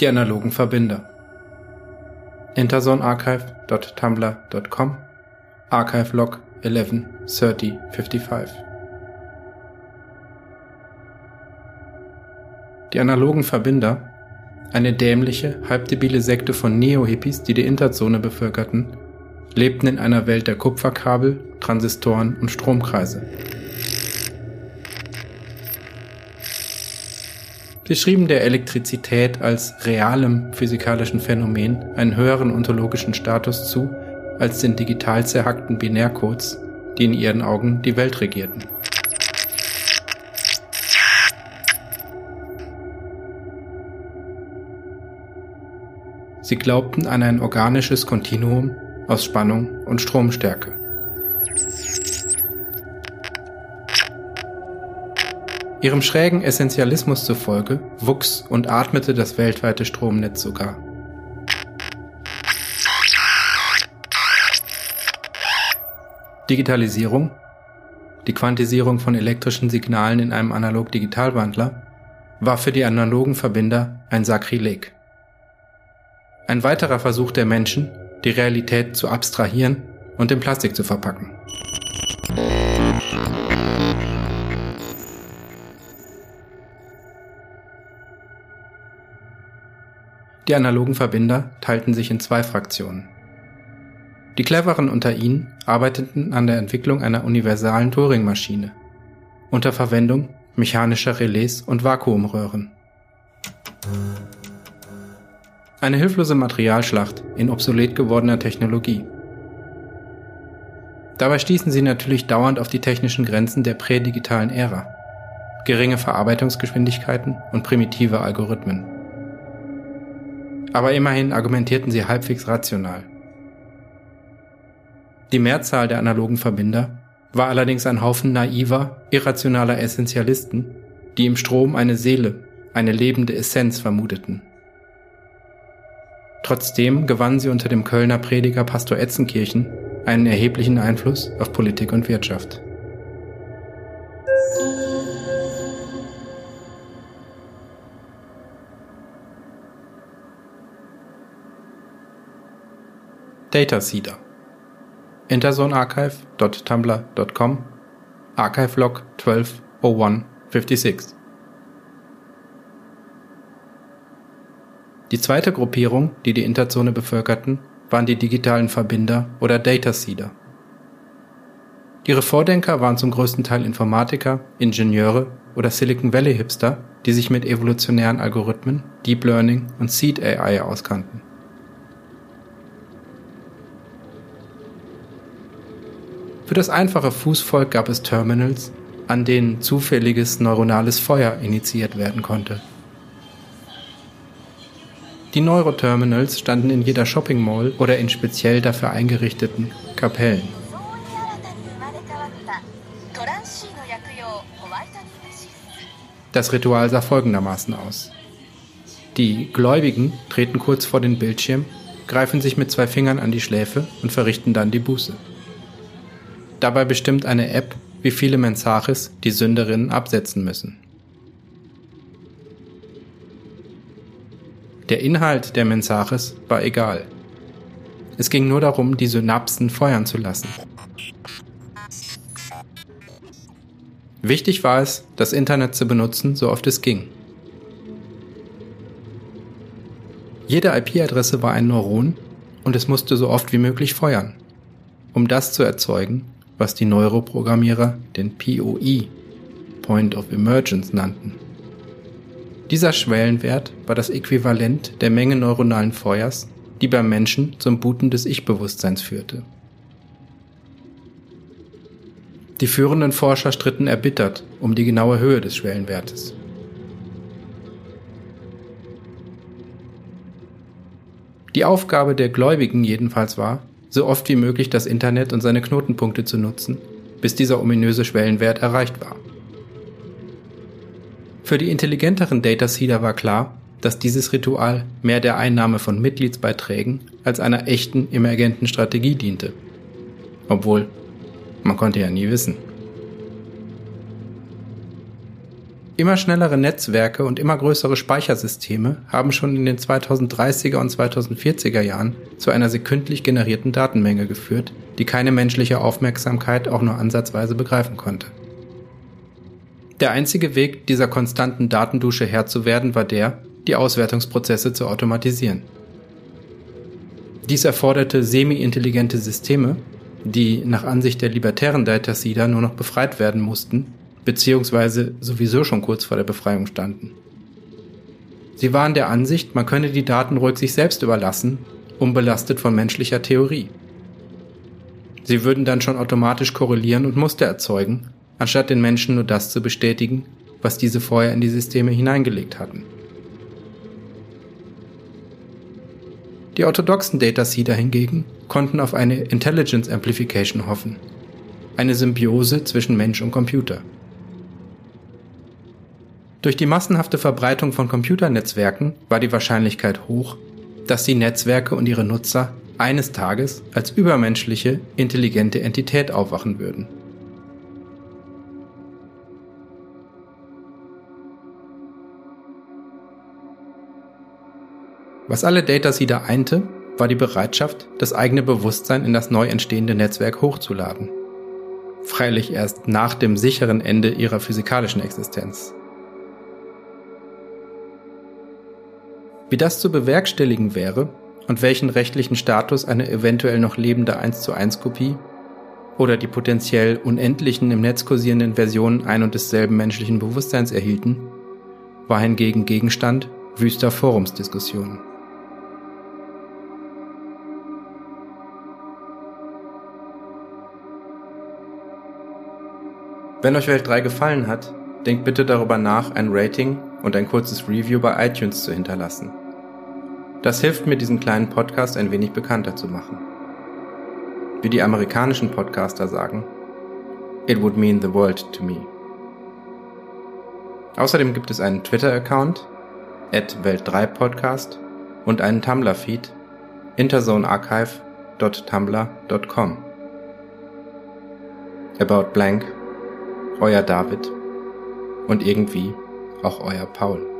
Die 0.00 0.06
analogen 0.06 0.52
Verbinder. 0.52 1.02
interzonearchive.tumblr.com 2.54 4.96
Archive 5.70 6.16
log 6.16 6.38
113055 6.62 8.56
Die 12.92 13.00
analogen 13.00 13.42
Verbinder, 13.42 14.08
eine 14.72 14.92
dämliche, 14.92 15.60
halbdebile 15.68 16.20
Sekte 16.20 16.54
von 16.54 16.78
Neo-Hippies, 16.78 17.42
die 17.42 17.54
die 17.54 17.66
Interzone 17.66 18.20
bevölkerten, 18.20 18.86
lebten 19.56 19.88
in 19.88 19.98
einer 19.98 20.28
Welt 20.28 20.46
der 20.46 20.54
Kupferkabel, 20.54 21.40
Transistoren 21.58 22.36
und 22.40 22.52
Stromkreise. 22.52 23.26
Sie 27.88 27.96
schrieben 27.96 28.28
der 28.28 28.42
Elektrizität 28.44 29.40
als 29.40 29.86
realem 29.86 30.52
physikalischen 30.52 31.20
Phänomen 31.20 31.82
einen 31.96 32.16
höheren 32.16 32.50
ontologischen 32.50 33.14
Status 33.14 33.70
zu 33.70 33.96
als 34.38 34.60
den 34.60 34.76
digital 34.76 35.26
zerhackten 35.26 35.78
Binärcodes, 35.78 36.60
die 36.98 37.06
in 37.06 37.14
ihren 37.14 37.40
Augen 37.40 37.80
die 37.80 37.96
Welt 37.96 38.20
regierten. 38.20 38.62
Sie 46.42 46.56
glaubten 46.56 47.06
an 47.06 47.22
ein 47.22 47.40
organisches 47.40 48.04
Kontinuum 48.04 48.70
aus 49.06 49.24
Spannung 49.24 49.86
und 49.86 50.02
Stromstärke. 50.02 50.87
Ihrem 55.80 56.02
schrägen 56.02 56.42
Essentialismus 56.42 57.24
zufolge 57.24 57.78
wuchs 57.98 58.44
und 58.48 58.68
atmete 58.68 59.14
das 59.14 59.38
weltweite 59.38 59.84
Stromnetz 59.84 60.42
sogar. 60.42 60.76
Digitalisierung, 66.50 67.30
die 68.26 68.34
Quantisierung 68.34 68.98
von 68.98 69.14
elektrischen 69.14 69.70
Signalen 69.70 70.18
in 70.18 70.32
einem 70.32 70.50
Analog-Digital-Wandler, 70.50 71.82
war 72.40 72.58
für 72.58 72.72
die 72.72 72.84
analogen 72.84 73.36
Verbinder 73.36 74.00
ein 74.10 74.24
Sakrileg. 74.24 74.92
Ein 76.48 76.64
weiterer 76.64 76.98
Versuch 76.98 77.30
der 77.30 77.44
Menschen, 77.44 77.90
die 78.24 78.30
Realität 78.30 78.96
zu 78.96 79.08
abstrahieren 79.08 79.82
und 80.16 80.32
in 80.32 80.40
Plastik 80.40 80.74
zu 80.74 80.82
verpacken. 80.82 81.37
Die 90.48 90.54
analogen 90.54 90.94
Verbinder 90.94 91.50
teilten 91.60 91.92
sich 91.92 92.10
in 92.10 92.20
zwei 92.20 92.42
Fraktionen. 92.42 93.06
Die 94.38 94.44
Cleveren 94.44 94.88
unter 94.88 95.14
ihnen 95.14 95.48
arbeiteten 95.66 96.32
an 96.32 96.46
der 96.46 96.56
Entwicklung 96.56 97.02
einer 97.02 97.24
universalen 97.24 97.90
Turing-Maschine 97.90 98.72
unter 99.50 99.72
Verwendung 99.72 100.28
mechanischer 100.56 101.20
Relais 101.20 101.62
und 101.62 101.84
Vakuumröhren. 101.84 102.70
Eine 105.80 105.96
hilflose 105.96 106.34
Materialschlacht 106.34 107.22
in 107.36 107.50
obsolet 107.50 107.94
gewordener 107.94 108.38
Technologie. 108.38 109.04
Dabei 111.16 111.38
stießen 111.38 111.70
sie 111.70 111.82
natürlich 111.82 112.26
dauernd 112.26 112.58
auf 112.58 112.68
die 112.68 112.80
technischen 112.80 113.24
Grenzen 113.24 113.62
der 113.62 113.74
prädigitalen 113.74 114.50
Ära. 114.50 114.86
Geringe 115.64 115.98
Verarbeitungsgeschwindigkeiten 115.98 117.36
und 117.52 117.62
primitive 117.62 118.20
Algorithmen. 118.20 118.97
Aber 120.72 120.92
immerhin 120.92 121.32
argumentierten 121.32 121.90
sie 121.90 122.04
halbwegs 122.04 122.46
rational. 122.46 123.04
Die 125.32 125.38
Mehrzahl 125.38 125.88
der 125.88 125.98
analogen 125.98 126.36
Verbinder 126.36 126.98
war 127.32 127.48
allerdings 127.48 127.86
ein 127.86 128.00
Haufen 128.00 128.32
naiver, 128.32 129.02
irrationaler 129.10 129.78
Essentialisten, 129.78 130.74
die 131.16 131.26
im 131.26 131.36
Strom 131.36 131.76
eine 131.76 131.96
Seele, 131.96 132.36
eine 132.74 132.92
lebende 132.92 133.34
Essenz 133.34 133.80
vermuteten. 133.80 134.42
Trotzdem 136.42 137.06
gewannen 137.06 137.40
sie 137.40 137.50
unter 137.50 137.68
dem 137.68 137.84
Kölner 137.84 138.18
Prediger 138.18 138.64
Pastor 138.64 138.98
Etzenkirchen 138.98 139.66
einen 140.06 140.26
erheblichen 140.26 140.78
Einfluss 140.78 141.30
auf 141.38 141.52
Politik 141.52 141.92
und 141.92 142.08
Wirtschaft. 142.08 142.62
Dataseeder 153.58 154.14
interzonearchive.tumblr.com 155.26 157.58
Archive 158.36 158.80
log 158.80 159.02
120156 159.18 161.16
Die 165.10 165.20
zweite 165.20 165.50
Gruppierung, 165.50 166.12
die 166.24 166.34
die 166.34 166.44
Interzone 166.44 166.92
bevölkerten, 166.92 167.58
waren 167.90 168.06
die 168.06 168.14
digitalen 168.14 168.68
Verbinder 168.68 169.28
oder 169.40 169.58
Dataseeder. 169.58 170.30
Ihre 172.06 172.22
Vordenker 172.22 172.80
waren 172.80 172.96
zum 172.96 173.10
größten 173.10 173.42
Teil 173.42 173.66
Informatiker, 173.66 174.38
Ingenieure 174.60 175.32
oder 175.56 175.70
Silicon 175.70 176.12
Valley 176.12 176.36
Hipster, 176.36 176.78
die 177.06 177.12
sich 177.12 177.28
mit 177.28 177.44
evolutionären 177.44 178.20
Algorithmen, 178.20 178.84
Deep 179.04 179.24
Learning 179.24 179.66
und 179.80 179.90
Seed 179.90 180.22
AI 180.22 180.62
auskannten. 180.62 181.27
Für 186.48 186.54
das 186.54 186.70
einfache 186.70 187.12
Fußvolk 187.12 187.70
gab 187.70 187.90
es 187.90 188.02
Terminals, 188.02 188.72
an 189.06 189.26
denen 189.26 189.60
zufälliges 189.60 190.40
neuronales 190.40 190.98
Feuer 190.98 191.40
initiiert 191.42 191.98
werden 191.98 192.22
konnte. 192.22 192.62
Die 195.34 195.42
Neuroterminals 195.42 196.38
standen 196.38 196.70
in 196.70 196.80
jeder 196.80 197.04
Shopping 197.04 197.38
Mall 197.38 197.74
oder 197.76 197.98
in 197.98 198.08
speziell 198.08 198.62
dafür 198.62 198.92
eingerichteten 198.92 199.72
Kapellen. 199.94 200.48
Das 206.32 206.50
Ritual 206.54 206.88
sah 206.88 207.02
folgendermaßen 207.02 207.74
aus. 207.74 208.10
Die 209.18 209.52
Gläubigen 209.52 210.14
treten 210.30 210.58
kurz 210.58 210.86
vor 210.86 211.02
den 211.02 211.18
Bildschirm, 211.18 211.66
greifen 212.06 212.40
sich 212.40 212.56
mit 212.56 212.70
zwei 212.70 212.86
Fingern 212.86 213.18
an 213.18 213.32
die 213.32 213.42
Schläfe 213.42 213.86
und 214.02 214.12
verrichten 214.12 214.54
dann 214.54 214.70
die 214.70 214.78
Buße. 214.78 215.12
Dabei 216.60 216.84
bestimmt 216.84 217.24
eine 217.24 217.50
App, 217.50 217.74
wie 218.02 218.10
viele 218.10 218.38
Mensaches 218.38 219.12
die 219.24 219.30
Sünderinnen 219.30 219.90
absetzen 219.90 220.44
müssen. 220.44 220.78
Der 224.88 225.00
Inhalt 225.00 225.54
der 225.54 225.64
Mensaches 225.64 226.34
war 226.48 226.62
egal. 226.62 227.04
Es 228.16 228.30
ging 228.30 228.48
nur 228.48 228.60
darum, 228.60 228.96
die 228.96 229.06
Synapsen 229.06 229.70
feuern 229.70 230.06
zu 230.06 230.16
lassen. 230.16 230.48
Wichtig 234.22 234.64
war 234.64 234.80
es, 234.80 235.04
das 235.14 235.32
Internet 235.32 235.74
zu 235.74 235.86
benutzen, 235.86 236.34
so 236.34 236.50
oft 236.50 236.66
es 236.66 236.80
ging. 236.80 237.08
Jede 240.48 240.76
IP-Adresse 240.76 241.42
war 241.42 241.52
ein 241.52 241.68
Neuron 241.68 242.16
und 242.64 242.74
es 242.74 242.88
musste 242.88 243.16
so 243.16 243.28
oft 243.28 243.52
wie 243.52 243.58
möglich 243.58 243.94
feuern, 243.94 244.34
um 245.12 245.28
das 245.28 245.52
zu 245.52 245.62
erzeugen, 245.62 246.24
was 246.58 246.74
die 246.74 246.84
Neuroprogrammierer 246.84 247.96
den 248.16 248.36
POE, 248.36 249.04
Point 249.82 250.16
of 250.16 250.30
Emergence, 250.32 250.92
nannten. 250.92 251.34
Dieser 252.70 252.92
Schwellenwert 252.92 253.72
war 253.86 253.94
das 253.94 254.10
Äquivalent 254.10 255.00
der 255.00 255.08
Menge 255.08 255.36
neuronalen 255.36 255.92
Feuers, 255.92 256.48
die 256.82 256.88
beim 256.88 257.08
Menschen 257.08 257.56
zum 257.58 257.80
Booten 257.80 258.10
des 258.10 258.26
Ich-Bewusstseins 258.26 259.00
führte. 259.00 259.42
Die 262.60 262.66
führenden 262.66 263.12
Forscher 263.12 263.52
stritten 263.52 263.86
erbittert 263.86 264.42
um 264.60 264.74
die 264.74 264.84
genaue 264.84 265.20
Höhe 265.20 265.40
des 265.40 265.56
Schwellenwertes. 265.56 266.34
Die 271.54 271.64
Aufgabe 271.64 272.14
der 272.14 272.28
Gläubigen 272.28 272.84
jedenfalls 272.84 273.38
war, 273.38 273.62
so 273.90 274.06
oft 274.06 274.28
wie 274.28 274.36
möglich 274.36 274.70
das 274.70 274.86
Internet 274.86 275.32
und 275.32 275.40
seine 275.40 275.60
Knotenpunkte 275.60 276.24
zu 276.24 276.38
nutzen, 276.38 276.78
bis 277.20 277.34
dieser 277.34 277.60
ominöse 277.60 278.04
Schwellenwert 278.04 278.60
erreicht 278.60 279.00
war. 279.00 279.16
Für 281.44 281.58
die 281.58 281.70
intelligenteren 281.70 282.42
Dataseeder 282.42 283.00
war 283.00 283.14
klar, 283.14 283.58
dass 283.80 283.98
dieses 283.98 284.32
Ritual 284.32 284.84
mehr 285.02 285.20
der 285.20 285.36
Einnahme 285.38 285.78
von 285.78 286.00
Mitgliedsbeiträgen 286.00 287.00
als 287.24 287.40
einer 287.40 287.68
echten 287.68 288.08
emergenten 288.12 288.66
Strategie 288.66 289.14
diente. 289.14 289.52
Obwohl, 290.48 290.88
man 291.62 291.76
konnte 291.76 292.00
ja 292.00 292.10
nie 292.10 292.28
wissen. 292.28 292.56
Immer 295.98 296.16
schnellere 296.16 296.56
Netzwerke 296.56 297.24
und 297.24 297.40
immer 297.40 297.58
größere 297.58 297.96
Speichersysteme 297.96 298.98
haben 299.08 299.32
schon 299.32 299.56
in 299.56 299.66
den 299.66 299.78
2030er 299.78 300.76
und 300.76 300.92
2040er 300.92 301.80
Jahren 301.80 302.14
zu 302.36 302.52
einer 302.52 302.68
sekündlich 302.68 303.24
generierten 303.24 303.72
Datenmenge 303.72 304.28
geführt, 304.28 304.72
die 304.98 305.04
keine 305.04 305.32
menschliche 305.32 305.80
Aufmerksamkeit 305.80 306.68
auch 306.68 306.82
nur 306.82 306.94
ansatzweise 306.94 307.56
begreifen 307.56 307.96
konnte. 307.96 308.28
Der 309.98 310.12
einzige 310.12 310.54
Weg, 310.54 310.86
dieser 310.86 311.08
konstanten 311.08 311.68
Datendusche 311.68 312.26
Herr 312.26 312.46
zu 312.46 312.64
werden, 312.64 312.94
war 312.94 313.04
der, 313.04 313.42
die 313.66 313.74
Auswertungsprozesse 313.74 314.72
zu 314.72 314.86
automatisieren. 314.86 315.62
Dies 317.50 317.64
erforderte 317.64 318.22
semi-intelligente 318.22 319.18
Systeme, 319.18 319.74
die 320.22 320.62
nach 320.64 320.84
Ansicht 320.84 321.22
der 321.22 321.30
libertären 321.30 321.84
Data 321.84 322.14
Seeder 322.14 322.46
nur 322.46 322.60
noch 322.60 322.74
befreit 322.74 323.18
werden 323.18 323.40
mussten, 323.40 323.94
beziehungsweise 324.24 325.14
sowieso 325.20 325.64
schon 325.64 325.82
kurz 325.82 326.04
vor 326.04 326.16
der 326.16 326.24
Befreiung 326.24 326.66
standen. 326.66 327.12
Sie 328.56 328.72
waren 328.72 328.94
der 328.94 329.08
Ansicht, 329.08 329.54
man 329.54 329.66
könne 329.66 329.90
die 329.90 330.04
Daten 330.04 330.36
ruhig 330.36 330.58
sich 330.58 330.72
selbst 330.72 331.02
überlassen, 331.02 331.58
unbelastet 331.98 332.58
von 332.60 332.74
menschlicher 332.74 333.22
Theorie. 333.22 333.68
Sie 335.22 335.44
würden 335.44 335.64
dann 335.64 335.80
schon 335.80 335.96
automatisch 335.96 336.54
korrelieren 336.54 337.06
und 337.06 337.16
Muster 337.16 337.46
erzeugen, 337.46 338.08
anstatt 338.38 338.70
den 338.70 338.80
Menschen 338.80 339.14
nur 339.14 339.24
das 339.24 339.50
zu 339.50 339.60
bestätigen, 339.60 340.24
was 340.62 340.78
diese 340.78 341.00
vorher 341.00 341.32
in 341.32 341.40
die 341.40 341.48
Systeme 341.48 341.90
hineingelegt 341.90 342.58
hatten. 342.58 342.84
Die 346.56 346.64
orthodoxen 346.64 347.20
Dataseeder 347.20 347.74
hingegen 347.74 348.24
konnten 348.48 348.80
auf 348.80 348.92
eine 348.92 349.20
Intelligence 349.20 349.88
Amplification 349.88 350.66
hoffen, 350.66 350.96
eine 351.76 351.94
Symbiose 351.94 352.64
zwischen 352.64 352.96
Mensch 352.96 353.22
und 353.22 353.30
Computer. 353.30 353.82
Durch 356.40 356.56
die 356.56 356.66
massenhafte 356.66 357.18
Verbreitung 357.18 357.72
von 357.72 357.88
Computernetzwerken 357.88 358.94
war 359.08 359.18
die 359.18 359.32
Wahrscheinlichkeit 359.32 360.06
hoch, 360.06 360.36
dass 360.86 361.04
die 361.04 361.16
Netzwerke 361.16 361.74
und 361.74 361.88
ihre 361.88 362.04
Nutzer 362.04 362.52
eines 362.78 363.10
Tages 363.10 363.62
als 363.74 363.90
übermenschliche, 363.90 364.78
intelligente 364.94 365.60
Entität 365.60 366.12
aufwachen 366.12 366.60
würden. 366.60 366.86
Was 375.26 375.44
alle 375.44 375.62
Dataseeder 375.62 376.24
einte, 376.24 376.62
war 376.96 377.08
die 377.08 377.16
Bereitschaft, 377.16 377.88
das 377.98 378.12
eigene 378.12 378.42
Bewusstsein 378.42 379.04
in 379.04 379.12
das 379.12 379.30
neu 379.30 379.46
entstehende 379.46 379.94
Netzwerk 379.94 380.40
hochzuladen. 380.40 381.10
Freilich 382.04 382.52
erst 382.52 382.88
nach 382.88 383.14
dem 383.14 383.36
sicheren 383.36 383.80
Ende 383.80 384.08
ihrer 384.08 384.40
physikalischen 384.40 385.02
Existenz. 385.02 385.74
Wie 389.50 389.56
das 389.56 389.80
zu 389.80 389.90
bewerkstelligen 389.90 390.74
wäre 390.74 391.08
und 391.46 391.62
welchen 391.62 391.88
rechtlichen 391.88 392.36
Status 392.36 392.84
eine 392.84 393.10
eventuell 393.10 393.58
noch 393.58 393.78
lebende 393.78 394.18
1 394.18 394.42
zu 394.42 394.52
1 394.52 394.80
Kopie 394.80 395.16
oder 395.96 396.18
die 396.18 396.26
potenziell 396.26 396.98
unendlichen 396.98 397.70
im 397.70 397.80
Netz 397.80 398.04
kursierenden 398.04 398.56
Versionen 398.56 399.06
ein 399.06 399.22
und 399.22 399.34
desselben 399.34 399.76
menschlichen 399.76 400.18
Bewusstseins 400.18 400.70
erhielten, 400.70 401.16
war 402.08 402.20
hingegen 402.20 402.66
Gegenstand 402.66 403.30
wüster 403.56 403.90
Forumsdiskussionen. 403.90 404.98
Wenn 413.40 413.56
euch 413.56 413.68
Welt 413.68 413.86
3 413.86 414.00
gefallen 414.00 414.46
hat, 414.46 414.74
denkt 415.06 415.24
bitte 415.24 415.46
darüber 415.46 415.78
nach, 415.78 416.10
ein 416.10 416.28
Rating 416.30 416.76
und 417.02 417.16
ein 417.16 417.28
kurzes 417.28 417.68
Review 417.68 418.00
bei 418.00 418.26
iTunes 418.26 418.64
zu 418.64 418.72
hinterlassen. 418.72 419.30
Das 420.42 420.60
hilft 420.60 420.86
mir, 420.86 420.96
diesen 420.96 421.20
kleinen 421.20 421.48
Podcast 421.48 421.96
ein 421.96 422.10
wenig 422.10 422.32
bekannter 422.32 422.76
zu 422.76 422.86
machen. 422.86 423.16
Wie 424.62 424.68
die 424.68 424.82
amerikanischen 424.82 425.50
Podcaster 425.50 426.06
sagen, 426.08 426.44
it 427.46 427.60
would 427.60 427.76
mean 427.76 428.00
the 428.00 428.12
world 428.12 428.52
to 428.52 428.62
me. 428.62 428.80
Außerdem 430.96 431.34
gibt 431.34 431.50
es 431.50 431.60
einen 431.60 431.84
Twitter-Account, 431.84 432.66
Welt3podcast 433.32 434.78
und 435.26 435.40
einen 435.40 435.62
Tumblr-Feed, 435.62 436.32
interzonearchive.tumblr.com. 436.96 439.76
About 442.00 442.24
Blank, 442.32 442.64
euer 443.60 443.82
David 443.82 444.30
und 445.26 445.44
irgendwie 445.46 445.92
auch 446.42 446.60
euer 446.60 446.86
Paul. 446.86 447.37